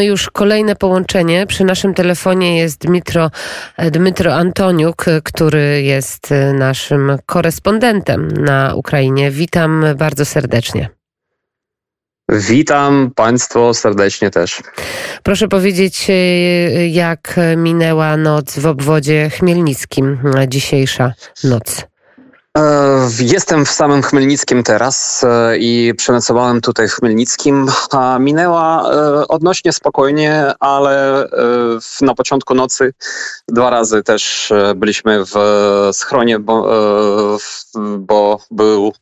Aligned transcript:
Już 0.00 0.30
kolejne 0.30 0.76
połączenie. 0.76 1.46
Przy 1.46 1.64
naszym 1.64 1.94
telefonie 1.94 2.58
jest 2.58 2.78
Dmitro, 2.78 3.30
Dmytro 3.90 4.34
Antoniuk, 4.34 5.04
który 5.24 5.82
jest 5.82 6.28
naszym 6.54 7.18
korespondentem 7.26 8.28
na 8.30 8.74
Ukrainie. 8.74 9.30
Witam 9.30 9.84
bardzo 9.96 10.24
serdecznie. 10.24 10.88
Witam 12.28 13.10
Państwo 13.14 13.74
serdecznie 13.74 14.30
też. 14.30 14.62
Proszę 15.22 15.48
powiedzieć, 15.48 16.06
jak 16.90 17.40
minęła 17.56 18.16
noc 18.16 18.58
w 18.58 18.66
obwodzie 18.66 19.30
chmielnickim, 19.30 20.18
dzisiejsza 20.48 21.12
noc? 21.44 21.89
E, 22.58 23.08
jestem 23.20 23.66
w 23.66 23.70
samym 23.70 24.02
Chmielnickim 24.02 24.62
teraz 24.62 25.24
e, 25.24 25.58
i 25.58 25.94
przenocowałem 25.96 26.60
tutaj 26.60 26.88
w 26.88 26.92
Chmielnickim. 26.92 27.66
Minęła 28.20 28.92
e, 28.92 29.28
odnośnie 29.28 29.72
spokojnie, 29.72 30.52
ale 30.60 31.26
na 32.00 32.14
początku 32.14 32.54
nocy 32.54 32.92
dwa 33.48 33.70
razy 33.70 34.02
też 34.02 34.52
byliśmy 34.76 35.24
w 35.24 35.34
schronie, 35.92 36.38
bo, 36.38 36.68
bo 37.98 38.40
był 38.50 38.92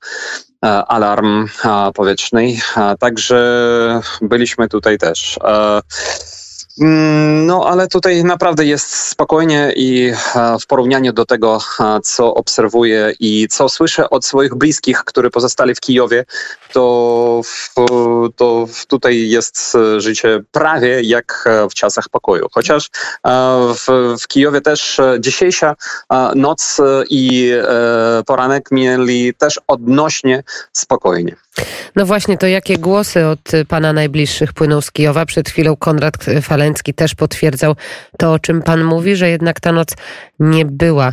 alarm 0.89 1.47
powietrzny. 1.95 2.57
Także 2.99 4.01
byliśmy 4.23 4.69
tutaj 4.69 4.99
też. 4.99 5.39
Mm, 6.81 7.47
no, 7.47 7.67
ale 7.67 7.89
tutaj 7.89 8.25
naprawdę 8.25 8.65
jest 8.65 8.95
spokojnie 8.95 9.73
i 9.77 10.13
w 10.61 10.67
porównaniu 10.67 11.13
do 11.13 11.27
tego, 11.27 11.59
co 12.03 12.35
obserwuję 12.35 13.13
i 13.21 13.49
co 13.51 13.69
słyszę 13.69 14.11
od 14.11 14.25
swoich 14.25 14.55
bliskich, 14.55 14.99
którzy 15.05 15.31
pozostali 15.31 15.75
w 15.75 15.81
Kijowie, 15.81 16.25
to, 16.73 17.41
to 18.37 18.67
tutaj 18.89 19.29
jest 19.29 19.77
życie 19.97 20.41
prawie 20.53 21.03
jak 21.03 21.49
w 21.71 21.75
czasach 21.75 22.09
pokoju. 22.09 22.47
Chociaż 22.53 22.91
w, 23.75 24.17
w 24.21 24.29
Kijowie 24.29 24.61
też 24.61 25.01
dzisiejsza 25.21 25.77
noc 26.35 26.81
i 27.11 27.53
e, 27.63 28.23
poranek 28.27 28.71
mieli 28.71 29.35
też 29.35 29.61
odnośnie 29.67 30.43
spokojnie. 30.73 31.37
No 31.97 32.07
właśnie, 32.07 32.39
to 32.39 32.47
jakie 32.47 32.79
głosy 32.79 33.27
od 33.27 33.53
pana 33.69 33.93
najbliższych 33.93 34.53
płyną 34.53 34.81
z 34.81 34.91
Kijowa? 34.91 35.27
Przed 35.27 35.49
chwilą 35.49 35.77
Konrad 35.77 36.15
Falencki 36.43 36.95
też 36.95 37.15
potwierdzał 37.15 37.77
to, 38.19 38.33
o 38.33 38.39
czym 38.39 38.63
pan 38.63 38.85
mówi, 38.85 39.17
że 39.17 39.29
jednak 39.29 39.61
ta 39.61 39.73
noc 39.73 39.89
nie 40.41 40.65
była 40.65 41.13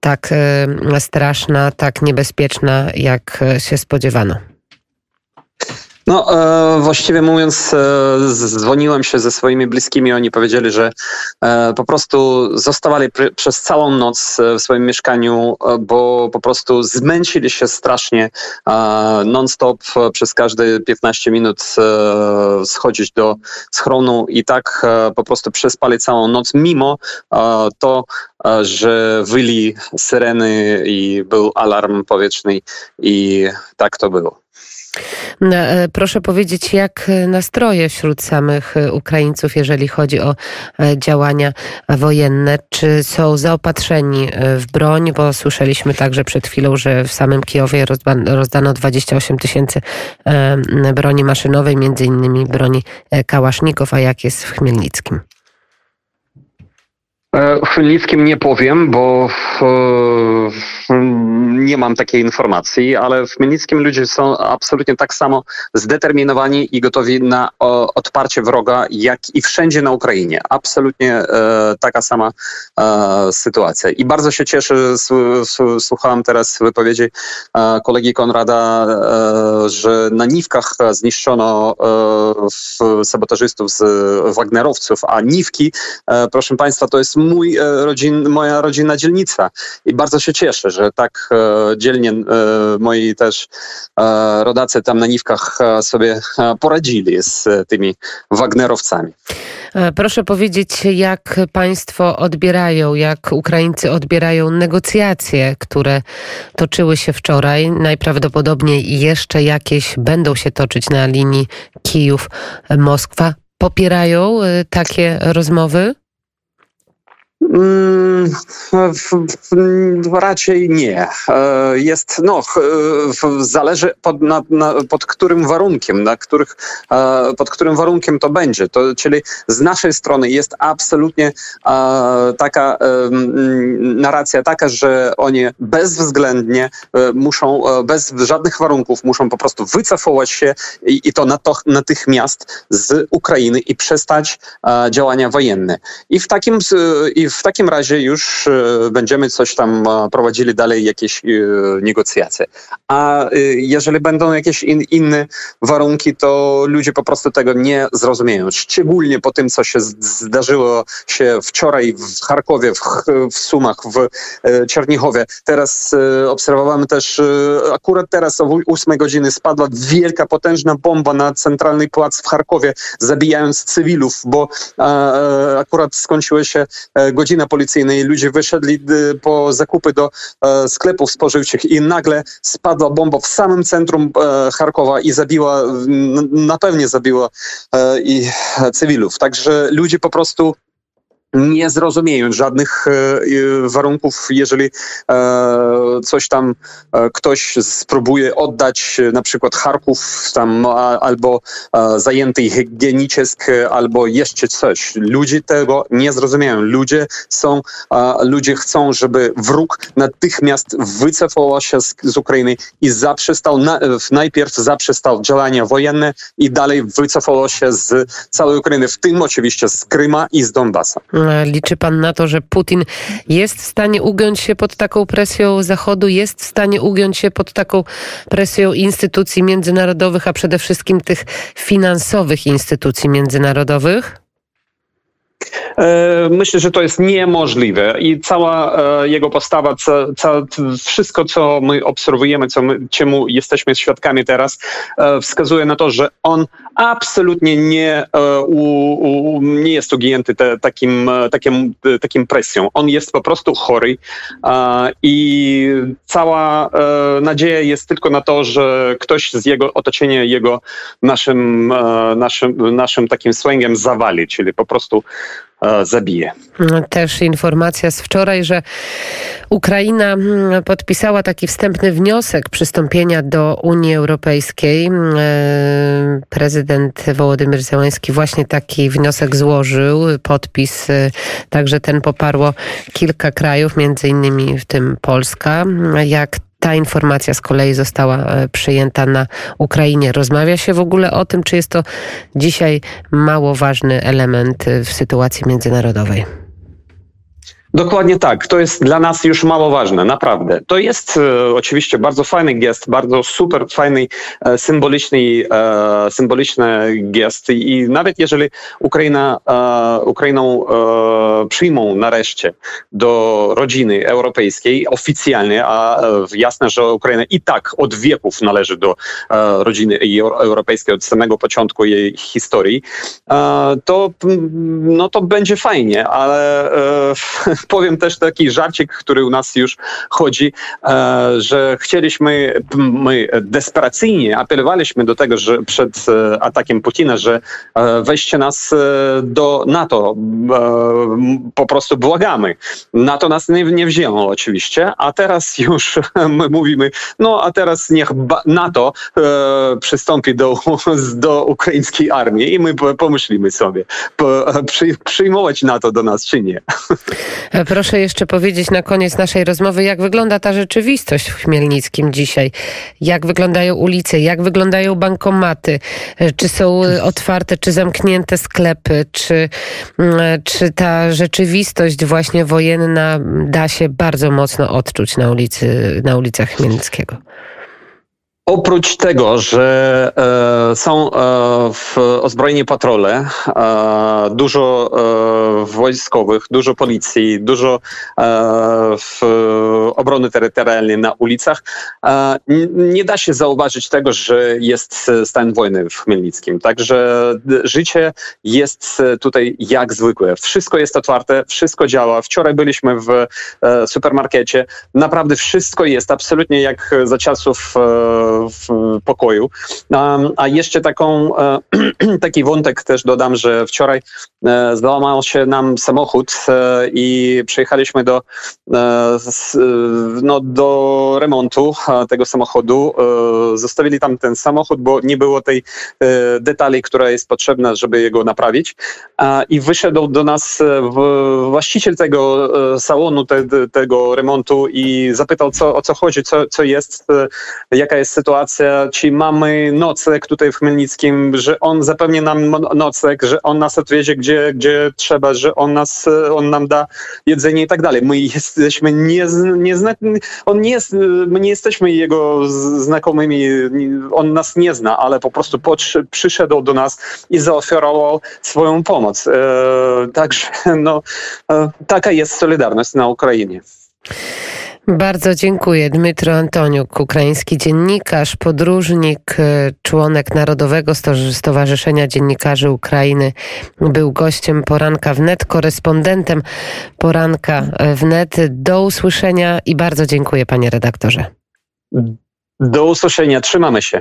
tak 0.00 0.28
e, 0.32 1.00
straszna, 1.00 1.70
tak 1.70 2.02
niebezpieczna, 2.02 2.86
jak 2.94 3.44
się 3.58 3.78
spodziewano. 3.78 4.49
No, 6.10 6.26
e, 6.32 6.80
właściwie 6.80 7.22
mówiąc, 7.22 7.74
e, 7.74 7.76
dzwoniłem 8.34 9.04
się 9.04 9.18
ze 9.18 9.30
swoimi 9.30 9.66
bliskimi. 9.66 10.12
Oni 10.12 10.30
powiedzieli, 10.30 10.70
że 10.70 10.92
e, 11.44 11.74
po 11.76 11.84
prostu 11.84 12.48
zostawali 12.58 13.08
pr- 13.08 13.34
przez 13.34 13.62
całą 13.62 13.90
noc 13.90 14.40
e, 14.40 14.54
w 14.54 14.62
swoim 14.62 14.86
mieszkaniu, 14.86 15.56
e, 15.66 15.78
bo 15.78 16.28
po 16.32 16.40
prostu 16.40 16.82
zmęczyli 16.82 17.50
się 17.50 17.68
strasznie 17.68 18.30
e, 18.66 18.72
non-stop 19.24 19.82
przez 20.12 20.34
każde 20.34 20.80
15 20.80 21.30
minut 21.30 21.60
schodzić 22.64 23.12
do 23.12 23.36
schronu 23.70 24.26
i 24.28 24.44
tak 24.44 24.86
po 25.16 25.24
prostu 25.24 25.50
przespali 25.50 25.98
całą 25.98 26.28
noc, 26.28 26.54
mimo 26.54 26.98
to, 27.78 28.04
że 28.62 29.22
wyli 29.26 29.74
syreny 29.98 30.82
i 30.86 31.24
był 31.24 31.52
alarm 31.54 32.04
powietrzny 32.04 32.60
i 32.98 33.46
tak 33.76 33.96
to 33.96 34.10
było. 34.10 34.40
E, 35.42 35.88
proszę 35.92 36.20
powiedzieć, 36.20 36.74
jak 36.74 37.10
nastroje 37.28 37.88
wśród 37.88 38.22
samych 38.22 38.76
e, 38.76 38.92
Ukraińców, 38.92 39.56
jeżeli 39.56 39.88
chodzi 39.88 40.20
o 40.20 40.34
e, 40.80 40.98
działania 40.98 41.52
wojenne? 41.88 42.58
Czy 42.68 43.04
są 43.04 43.36
zaopatrzeni 43.36 44.28
w 44.56 44.72
broń? 44.72 45.12
Bo 45.12 45.32
słyszeliśmy 45.32 45.94
także 45.94 46.24
przed 46.24 46.46
chwilą, 46.46 46.76
że 46.76 47.04
w 47.04 47.12
samym 47.12 47.42
Kijowie 47.42 47.84
rozdano 48.26 48.72
28 48.72 49.38
tysięcy 49.38 49.80
broni 50.94 51.24
maszynowej, 51.24 51.76
między 51.76 52.04
innymi 52.04 52.46
broni 52.46 52.82
kałaszników, 53.26 53.94
a 53.94 54.00
jak 54.00 54.24
jest 54.24 54.44
w 54.44 54.52
Chmielnickim? 54.52 55.20
W 57.34 57.68
Chmielnickim 57.68 58.24
nie 58.24 58.36
powiem, 58.36 58.90
bo 58.90 59.28
nie 61.70 61.78
mam 61.78 61.94
takiej 61.94 62.20
informacji, 62.20 62.96
ale 62.96 63.26
w 63.26 63.30
Chmielnickim 63.30 63.78
ludzie 63.78 64.06
są 64.06 64.38
absolutnie 64.38 64.96
tak 64.96 65.14
samo 65.14 65.42
zdeterminowani 65.74 66.76
i 66.76 66.80
gotowi 66.80 67.22
na 67.22 67.48
odparcie 67.94 68.42
wroga, 68.42 68.86
jak 68.90 69.20
i 69.34 69.42
wszędzie 69.42 69.82
na 69.82 69.90
Ukrainie. 69.90 70.40
Absolutnie 70.50 71.14
e, 71.14 71.74
taka 71.80 72.02
sama 72.02 72.30
e, 72.80 73.32
sytuacja. 73.32 73.90
I 73.90 74.04
bardzo 74.04 74.30
się 74.30 74.44
cieszę, 74.44 74.74
słuchałem 75.80 76.22
teraz 76.22 76.58
wypowiedzi 76.60 77.02
e, 77.02 77.80
kolegi 77.84 78.12
Konrada, 78.12 78.86
że 79.66 80.08
na 80.12 80.26
Niwkach 80.26 80.74
zniszczono 80.90 81.74
sabotażystów 83.04 83.70
z 83.70 83.82
Wagnerowców, 84.34 85.00
a 85.04 85.20
Niwki, 85.20 85.72
proszę 86.32 86.56
Państwa, 86.56 86.88
to 86.88 86.98
jest 86.98 87.16
mój 87.16 87.58
rodzin, 87.84 88.28
moja 88.28 88.60
rodzinna 88.60 88.96
dzielnica. 88.96 89.50
I 89.84 89.94
bardzo 89.94 90.20
się 90.20 90.32
cieszę, 90.32 90.70
że 90.70 90.92
tak 90.92 91.28
e, 91.30 91.59
dzielnie 91.76 92.10
e, 92.10 92.14
moi 92.80 93.14
też 93.14 93.48
e, 94.00 94.44
rodacy 94.44 94.82
tam 94.82 94.98
na 94.98 95.06
Niwkach 95.06 95.58
sobie 95.80 96.20
poradzili 96.60 97.22
z 97.22 97.48
tymi 97.68 97.94
Wagnerowcami. 98.30 99.12
Proszę 99.96 100.24
powiedzieć, 100.24 100.84
jak 100.84 101.40
Państwo 101.52 102.16
odbierają, 102.16 102.94
jak 102.94 103.32
Ukraińcy 103.32 103.90
odbierają 103.90 104.50
negocjacje, 104.50 105.56
które 105.58 106.02
toczyły 106.56 106.96
się 106.96 107.12
wczoraj. 107.12 107.70
Najprawdopodobniej 107.70 109.00
jeszcze 109.00 109.42
jakieś 109.42 109.94
będą 109.98 110.34
się 110.34 110.50
toczyć 110.50 110.90
na 110.90 111.06
linii 111.06 111.46
Kijów-Moskwa. 111.82 113.34
Popierają 113.58 114.38
takie 114.70 115.18
rozmowy? 115.22 115.94
Mm, 117.40 118.30
raczej 120.12 120.68
nie. 120.68 121.08
E, 121.28 121.78
jest, 121.78 122.20
no, 122.24 122.42
zależy 123.40 123.94
pod, 124.02 124.22
na, 124.22 124.42
na, 124.50 124.74
pod 124.88 125.06
którym 125.06 125.48
warunkiem, 125.48 126.02
na 126.02 126.16
których, 126.16 126.56
e, 126.92 127.34
pod 127.36 127.50
którym 127.50 127.76
warunkiem 127.76 128.18
to 128.18 128.30
będzie. 128.30 128.68
To, 128.68 128.94
czyli 128.94 129.22
z 129.48 129.60
naszej 129.60 129.92
strony 129.92 130.30
jest 130.30 130.54
absolutnie 130.58 131.32
e, 131.66 132.34
taka 132.38 132.78
narracja 133.80 134.42
taka, 134.42 134.68
że 134.68 135.12
oni 135.16 135.44
bezwzględnie 135.58 136.70
muszą, 137.14 137.62
bez 137.84 138.14
żadnych 138.16 138.58
warunków 138.58 139.04
muszą 139.04 139.28
po 139.28 139.38
prostu 139.38 139.66
wycofywać 139.66 140.30
się 140.30 140.54
i, 140.86 141.00
i 141.04 141.12
to 141.12 141.26
natychmiast 141.66 142.64
z 142.70 143.06
Ukrainy 143.10 143.58
i 143.58 143.76
przestać 143.76 144.38
działania 144.90 145.30
wojenne. 145.30 145.78
I 146.10 146.20
w 146.20 146.28
takim, 146.28 146.58
i 147.14 147.29
w 147.30 147.42
takim 147.42 147.68
razie 147.68 148.00
już 148.00 148.46
e, 148.46 148.90
będziemy 148.90 149.30
coś 149.30 149.54
tam 149.54 149.88
e, 149.88 150.08
prowadzili 150.10 150.54
dalej, 150.54 150.84
jakieś 150.84 151.24
e, 151.24 151.28
negocjacje. 151.82 152.46
A 152.88 153.28
jeżeli 153.54 154.00
będą 154.00 154.32
jakieś 154.32 154.62
in, 154.62 154.82
inne 154.90 155.26
warunki, 155.62 156.16
to 156.16 156.64
ludzie 156.68 156.92
po 156.92 157.02
prostu 157.02 157.30
tego 157.30 157.52
nie 157.52 157.86
zrozumieją. 157.92 158.50
Szczególnie 158.50 159.20
po 159.20 159.32
tym, 159.32 159.48
co 159.48 159.64
się 159.64 159.80
zdarzyło 159.80 160.84
się 161.06 161.38
wczoraj 161.42 161.94
w 161.94 162.26
Charkowie, 162.26 162.72
w, 162.74 162.80
w 163.32 163.38
Sumach, 163.38 163.76
w 163.84 164.08
Czernichowie. 164.66 165.24
Teraz 165.44 165.94
obserwowałem 166.28 166.86
też, 166.86 167.20
akurat 167.72 168.06
teraz 168.10 168.40
o 168.40 168.58
8 168.66 168.96
godziny 168.96 169.30
spadła 169.30 169.68
wielka, 169.72 170.26
potężna 170.26 170.74
bomba 170.74 171.14
na 171.14 171.34
centralny 171.34 171.88
plac 171.88 172.22
w 172.22 172.26
Charkowie, 172.26 172.72
zabijając 172.98 173.64
cywilów, 173.64 174.22
bo 174.24 174.48
akurat 175.58 175.94
skończyły 175.94 176.44
się 176.44 176.66
godzina 177.20 177.46
policyjnej. 177.46 178.04
Ludzie 178.04 178.30
wyszedli 178.30 178.80
y, 178.90 179.18
po 179.18 179.52
zakupy 179.52 179.92
do 179.92 180.10
e, 180.44 180.68
sklepów 180.68 181.10
spożywczych 181.10 181.64
i 181.64 181.80
nagle 181.80 182.22
spadła 182.42 182.90
bomba 182.90 183.18
w 183.18 183.26
samym 183.26 183.64
centrum 183.64 184.12
e, 184.16 184.50
Charkowa 184.52 185.00
i 185.00 185.12
zabiła, 185.12 185.62
na 186.30 186.58
pewno 186.58 186.88
zabiła 186.88 187.28
e, 187.74 188.00
i 188.00 188.30
cywilów. 188.72 189.18
Także 189.18 189.68
ludzie 189.72 189.98
po 189.98 190.10
prostu 190.10 190.54
nie 191.34 191.70
zrozumieją 191.70 192.32
żadnych 192.32 192.84
warunków, 193.64 194.28
jeżeli 194.30 194.70
coś 196.04 196.28
tam 196.28 196.54
ktoś 197.14 197.54
spróbuje 197.62 198.34
oddać, 198.34 199.00
na 199.12 199.22
przykład 199.22 199.54
Charków 199.54 200.30
tam 200.34 200.66
albo 201.00 201.40
zajęty 201.96 202.50
higienicznie, 202.50 203.24
albo 203.70 204.06
jeszcze 204.06 204.48
coś. 204.48 204.92
Ludzie 204.96 205.42
tego 205.42 205.86
nie 205.90 206.12
zrozumieją. 206.12 206.60
Ludzie 206.60 207.06
są, 207.28 207.60
ludzie 208.22 208.56
chcą, 208.56 208.92
żeby 208.92 209.32
wróg 209.36 209.78
natychmiast 209.96 210.76
wycofał 211.00 211.60
się 211.60 211.80
z, 211.80 212.16
Ukrainy 212.16 212.56
i 212.80 212.90
zaprzestał, 212.90 213.58
na, 213.58 213.80
najpierw 214.10 214.54
zaprzestał 214.54 215.22
działania 215.22 215.66
wojenne 215.66 216.14
i 216.38 216.50
dalej 216.50 216.82
wycofało 216.82 217.48
się 217.48 217.72
z 217.72 218.10
całej 218.30 218.58
Ukrainy, 218.58 218.88
w 218.88 218.98
tym 218.98 219.22
oczywiście 219.22 219.68
z 219.68 219.84
Kryma 219.84 220.26
i 220.32 220.42
z 220.42 220.52
Donbasa. 220.52 221.00
Liczy 221.44 221.76
pan 221.76 222.00
na 222.00 222.12
to, 222.12 222.28
że 222.28 222.40
Putin 222.40 222.84
jest 223.28 223.56
w 223.56 223.64
stanie 223.64 224.02
ugiąć 224.02 224.40
się 224.40 224.56
pod 224.56 224.76
taką 224.76 225.06
presją 225.06 225.62
Zachodu, 225.62 226.08
jest 226.08 226.40
w 226.40 226.44
stanie 226.44 226.82
ugiąć 226.82 227.18
się 227.18 227.30
pod 227.30 227.52
taką 227.52 227.84
presją 228.30 228.72
instytucji 228.72 229.42
międzynarodowych, 229.42 230.28
a 230.28 230.32
przede 230.32 230.58
wszystkim 230.58 231.00
tych 231.00 231.24
finansowych 231.54 232.46
instytucji 232.46 233.08
międzynarodowych? 233.08 234.19
E, 235.78 236.28
myślę, 236.30 236.60
że 236.60 236.70
to 236.70 236.82
jest 236.82 236.98
niemożliwe 236.98 237.94
i 237.98 238.20
cała 238.20 238.82
e, 239.02 239.08
jego 239.08 239.30
postawa, 239.30 239.74
ca, 239.76 240.06
ca, 240.16 240.42
wszystko, 240.84 241.24
co 241.24 241.60
my 241.62 241.84
obserwujemy, 241.84 242.46
co 242.46 242.62
my, 242.62 242.78
czemu 242.90 243.28
jesteśmy 243.28 243.74
świadkami 243.74 244.24
teraz, 244.24 244.58
e, 244.98 245.20
wskazuje 245.20 245.64
na 245.64 245.76
to, 245.76 245.90
że 245.90 246.08
on 246.22 246.46
absolutnie 246.74 247.56
nie, 247.56 248.04
u, 248.46 248.94
u, 249.34 249.42
nie 249.42 249.72
jest 249.72 249.92
ugięty 249.92 250.34
te, 250.34 250.58
takim, 250.58 251.10
takim, 251.30 251.74
takim 252.00 252.26
presją. 252.26 252.68
On 252.74 252.88
jest 252.88 253.12
po 253.12 253.20
prostu 253.20 253.54
chory 253.54 253.98
i 255.02 255.66
cała 256.04 256.70
nadzieja 257.20 257.60
jest 257.60 257.88
tylko 257.88 258.10
na 258.10 258.20
to, 258.20 258.44
że 258.44 258.96
ktoś 259.00 259.32
z 259.32 259.46
jego 259.46 259.74
otoczenia 259.74 260.24
jego 260.24 260.60
naszym, 261.02 261.72
naszym, 262.16 262.76
naszym 262.76 263.08
takim 263.08 263.32
swęgiem 263.32 263.76
zawali, 263.76 264.28
czyli 264.28 264.54
po 264.54 264.66
prostu 264.66 265.04
zabije. 265.82 266.32
Też 266.88 267.22
informacja 267.22 267.90
z 267.90 268.00
wczoraj, 268.00 268.44
że 268.44 268.62
Ukraina 269.50 270.12
mm, 270.12 270.64
podpisała 270.64 271.22
taki 271.22 271.46
wstępny 271.46 271.92
wniosek 271.92 272.48
przystąpienia 272.48 273.22
do 273.22 273.60
Unii 273.62 273.94
Europejskiej. 273.94 274.86
E, 274.86 274.90
prezydent 276.28 277.04
Wołodymyr 277.14 277.62
Zełański 277.62 278.12
właśnie 278.12 278.44
taki 278.44 278.90
wniosek 278.90 279.36
złożył, 279.36 280.02
podpis, 280.22 280.90
e, 280.90 281.10
także 281.50 281.80
ten 281.80 282.00
poparło 282.00 282.54
kilka 282.92 283.30
krajów, 283.30 283.76
między 283.76 284.08
innymi 284.08 284.58
w 284.58 284.64
tym 284.64 284.96
Polska. 285.00 285.64
Jak 286.06 286.36
ta 286.60 286.74
informacja 286.74 287.34
z 287.34 287.40
kolei 287.40 287.74
została 287.74 288.16
e, 288.16 288.48
przyjęta 288.48 289.06
na 289.06 289.26
Ukrainie. 289.58 290.12
Rozmawia 290.12 290.56
się 290.56 290.74
w 290.74 290.80
ogóle 290.80 291.10
o 291.10 291.24
tym, 291.24 291.42
czy 291.42 291.56
jest 291.56 291.68
to 291.68 291.82
dzisiaj 292.36 292.80
mało 293.10 293.54
ważny 293.54 294.02
element 294.02 294.68
e, 294.68 294.84
w 294.84 294.92
sytuacji 294.92 295.42
międzynarodowej. 295.46 296.39
Dokładnie 297.74 298.18
tak. 298.18 298.46
To 298.46 298.60
jest 298.60 298.84
dla 298.84 299.00
nas 299.00 299.24
już 299.24 299.44
mało 299.44 299.70
ważne, 299.70 300.04
naprawdę. 300.04 300.60
To 300.66 300.78
jest 300.78 301.16
e, 301.16 301.54
oczywiście 301.54 301.98
bardzo 301.98 302.24
fajny 302.24 302.54
gest, 302.54 302.90
bardzo 302.90 303.22
super 303.22 303.66
fajny, 303.70 304.06
e, 304.40 304.58
symboliczny, 304.58 305.18
e, 305.52 306.10
symboliczny 306.10 306.92
gest 307.02 307.50
i 307.50 307.86
nawet 307.88 308.18
jeżeli 308.18 308.50
Ukraina, 308.80 309.38
e, 309.46 310.04
Ukrainą 310.04 310.66
e, 310.66 311.48
przyjmą 311.48 311.94
nareszcie 311.94 312.54
do 312.92 313.52
rodziny 313.56 314.06
europejskiej 314.06 314.88
oficjalnie, 314.88 315.66
a 315.66 316.00
e, 316.02 316.24
jasne, 316.34 316.70
że 316.70 316.92
Ukraina 316.92 317.24
i 317.30 317.40
tak 317.40 317.74
od 317.78 317.94
wieków 317.94 318.42
należy 318.42 318.76
do 318.76 318.94
rodziny 319.58 319.98
europejskiej 320.40 320.94
od 320.94 321.04
samego 321.04 321.38
początku 321.38 321.84
jej 321.84 322.16
historii, 322.16 322.82
to, 323.84 324.10
no 324.80 325.08
to 325.08 325.22
będzie 325.22 325.56
fajnie, 325.56 326.08
ale 326.08 326.70
powiem 327.68 327.96
też 327.96 328.18
taki 328.18 328.50
żarcik, 328.50 328.92
który 328.92 329.24
u 329.24 329.30
nas 329.30 329.56
już 329.56 329.76
chodzi, 330.10 330.52
e, 330.84 331.30
że 331.38 331.76
chcieliśmy, 331.80 332.62
my 332.76 333.28
desperacyjnie 333.42 334.38
apelowaliśmy 334.38 335.04
do 335.04 335.14
tego, 335.14 335.36
że 335.36 335.62
przed 335.62 336.06
e, 336.08 336.42
atakiem 336.42 336.82
Putina, 336.82 337.16
że 337.16 337.40
e, 337.74 338.02
weźcie 338.02 338.38
nas 338.38 338.74
do 339.22 339.64
NATO. 339.66 340.16
Po 341.54 341.66
prostu 341.66 341.96
błagamy. 341.96 342.56
NATO 342.94 343.28
nas 343.28 343.48
nie, 343.48 343.64
nie 343.64 343.86
wzięło 343.86 344.26
oczywiście, 344.28 344.92
a 344.98 345.12
teraz 345.12 345.58
już 345.58 345.98
my 346.38 346.48
mówimy, 346.48 346.90
no 347.18 347.42
a 347.42 347.52
teraz 347.52 347.90
niech 347.90 348.10
NATO 348.46 348.92
przystąpi 349.80 350.34
do, 350.34 350.54
do 351.14 351.44
ukraińskiej 351.44 352.10
armii 352.10 352.54
i 352.54 352.58
my 352.58 352.74
pomyślimy 352.98 353.50
sobie, 353.50 353.84
przyjmować 355.04 355.62
NATO 355.62 355.92
do 355.92 356.02
nas 356.02 356.26
czy 356.26 356.42
nie. 356.42 356.60
Proszę 357.66 358.00
jeszcze 358.00 358.26
powiedzieć 358.26 358.70
na 358.70 358.82
koniec 358.82 359.18
naszej 359.18 359.44
rozmowy, 359.44 359.82
jak 359.82 360.00
wygląda 360.00 360.40
ta 360.40 360.52
rzeczywistość 360.52 361.30
w 361.30 361.34
Chmielnickim 361.34 362.12
dzisiaj? 362.12 362.50
Jak 363.00 363.26
wyglądają 363.26 363.74
ulice? 363.74 364.20
Jak 364.20 364.42
wyglądają 364.42 364.94
bankomaty? 364.94 365.78
Czy 366.36 366.48
są 366.48 366.82
otwarte, 367.02 367.58
czy 367.58 367.72
zamknięte 367.72 368.38
sklepy? 368.38 369.06
Czy, 369.12 369.48
mm, 369.98 370.42
czy 370.44 370.72
ta 370.72 371.12
rzeczywistość 371.12 372.04
właśnie 372.04 372.44
wojenna 372.44 373.18
da 373.46 373.68
się 373.68 373.88
bardzo 373.88 374.30
mocno 374.30 374.70
odczuć 374.70 375.16
na, 375.16 375.30
ulicy, 375.30 376.00
na 376.04 376.16
ulicach 376.16 376.50
Chmielnickiego? 376.50 377.16
Oprócz 378.50 378.96
tego, 378.96 379.38
że 379.38 380.12
e, 380.72 380.76
są 380.76 381.10
e, 381.10 382.22
ozbrojeni 382.22 382.64
patrole, 382.64 383.28
e, 383.48 384.30
dużo 384.30 384.90
e, 384.92 385.66
wojskowych, 385.66 386.46
dużo 386.50 386.74
policji, 386.74 387.42
dużo 387.42 387.80
e, 388.20 388.24
obrony 390.00 390.30
terytorialnej 390.30 390.98
na 390.98 391.12
ulicach, 391.12 391.62
e, 392.06 392.36
nie 392.70 393.04
da 393.04 393.16
się 393.16 393.34
zauważyć 393.34 393.88
tego, 393.88 394.12
że 394.12 394.56
jest 394.60 395.10
stan 395.24 395.52
wojny 395.52 395.90
w 395.90 395.94
Chmielnickim. 395.94 396.58
Także 396.58 397.34
życie 397.64 398.12
jest 398.44 399.02
tutaj 399.20 399.56
jak 399.58 399.92
zwykłe. 399.94 400.36
Wszystko 400.36 400.78
jest 400.78 400.96
otwarte, 400.96 401.44
wszystko 401.48 401.86
działa. 401.86 402.22
Wczoraj 402.22 402.54
byliśmy 402.54 402.96
w 403.00 403.26
supermarkecie. 403.86 404.66
Naprawdę 404.94 405.36
wszystko 405.36 405.84
jest 405.84 406.10
absolutnie 406.10 406.62
jak 406.62 406.94
za 407.04 407.18
czasów 407.18 407.74
w 408.50 408.68
pokoju. 409.04 409.50
A 410.36 410.48
jeszcze 410.48 410.80
taką, 410.80 411.36
e, 411.36 411.58
taki 412.20 412.44
wątek 412.44 412.82
też 412.82 413.02
dodam, 413.02 413.36
że 413.36 413.66
wczoraj 413.66 414.02
e, 414.46 414.76
załamał 414.76 415.22
się 415.22 415.46
nam 415.46 415.78
samochód 415.78 416.32
e, 416.48 416.88
i 416.92 417.42
przyjechaliśmy 417.46 418.04
do, 418.04 418.22
no, 420.22 420.40
do 420.40 421.16
remontu 421.20 421.74
tego 422.08 422.26
samochodu. 422.26 422.94
Zostawili 423.54 424.00
tam 424.00 424.18
ten 424.18 424.36
samochód, 424.36 424.80
bo 424.80 425.00
nie 425.02 425.16
było 425.16 425.42
tej 425.42 425.62
detali, 426.40 426.82
która 426.82 427.10
jest 427.10 427.28
potrzebna, 427.28 427.74
żeby 427.74 428.00
jego 428.00 428.24
naprawić. 428.24 428.76
I 429.48 429.60
wyszedł 429.60 430.08
do 430.08 430.24
nas 430.24 430.62
właściciel 431.50 431.96
tego 431.96 432.50
salonu, 432.80 433.24
te, 433.24 433.44
tego 433.72 434.14
remontu 434.14 434.66
i 434.68 435.10
zapytał, 435.12 435.50
co, 435.50 435.76
o 435.76 435.82
co 435.82 435.94
chodzi, 435.94 436.22
co, 436.22 436.46
co 436.46 436.62
jest, 436.62 437.06
jaka 437.70 437.96
jest 437.96 438.12
sytuacja 438.12 438.88
ci 438.92 439.12
mamy 439.12 439.72
nocleg 439.72 440.26
tutaj 440.26 440.52
w 440.52 440.56
Chmielnickim, 440.56 441.36
że 441.36 441.60
on 441.60 441.82
zapewni 441.82 442.20
nam 442.20 442.56
nocleg, 442.74 443.22
że 443.22 443.42
on 443.42 443.58
nas 443.58 443.78
odwiezie 443.78 444.16
gdzie, 444.16 444.52
gdzie 444.54 444.92
trzeba, 444.96 445.34
że 445.34 445.54
on, 445.54 445.72
nas, 445.72 446.08
on 446.32 446.50
nam 446.50 446.68
da 446.68 446.86
jedzenie 447.26 447.62
i 447.62 447.66
tak 447.66 447.82
dalej. 447.82 448.02
My 448.02 448.18
jesteśmy 448.18 448.92
nie, 448.92 449.26
nie 449.56 449.69
on 450.46 450.60
nie 450.60 450.70
jest, 450.70 450.92
my 451.26 451.40
nie 451.40 451.48
jesteśmy 451.48 451.92
jego 451.92 452.48
znajomymi, 452.78 453.46
on 454.12 454.32
nas 454.32 454.56
nie 454.56 454.74
zna, 454.74 454.98
ale 454.98 455.20
po 455.20 455.30
prostu 455.30 455.60
przyszedł 456.10 456.62
do 456.62 456.74
nas 456.74 456.98
i 457.30 457.38
zaoferował 457.38 458.20
swoją 458.42 458.82
pomoc. 458.82 459.26
E, 459.26 459.32
także 460.14 460.46
no, 460.76 461.02
e, 461.52 461.70
taka 461.86 462.12
jest 462.12 462.32
solidarność 462.32 462.94
na 462.94 463.08
Ukrainie. 463.08 463.60
Bardzo 464.88 465.34
dziękuję. 465.34 465.90
Dmytro 465.90 466.32
Antoniuk, 466.32 467.00
ukraiński 467.00 467.58
dziennikarz, 467.58 468.36
podróżnik, 468.36 469.36
e, 469.38 469.70
członek 469.82 470.34
Narodowego 470.34 470.92
Stowarzyszenia 471.32 472.06
Dziennikarzy 472.06 472.70
Ukrainy. 472.70 473.32
Był 473.80 474.12
gościem 474.12 474.62
poranka 474.62 475.14
wnet, 475.14 475.44
korespondentem 475.44 476.42
poranka 476.98 477.62
wnet. 477.94 478.36
Do 478.48 478.82
usłyszenia 478.82 479.58
i 479.66 479.76
bardzo 479.76 480.06
dziękuję 480.06 480.46
panie 480.46 480.70
redaktorze. 480.70 481.24
Do 482.60 482.84
usłyszenia. 482.84 483.40
Trzymamy 483.40 483.82
się. 483.82 484.00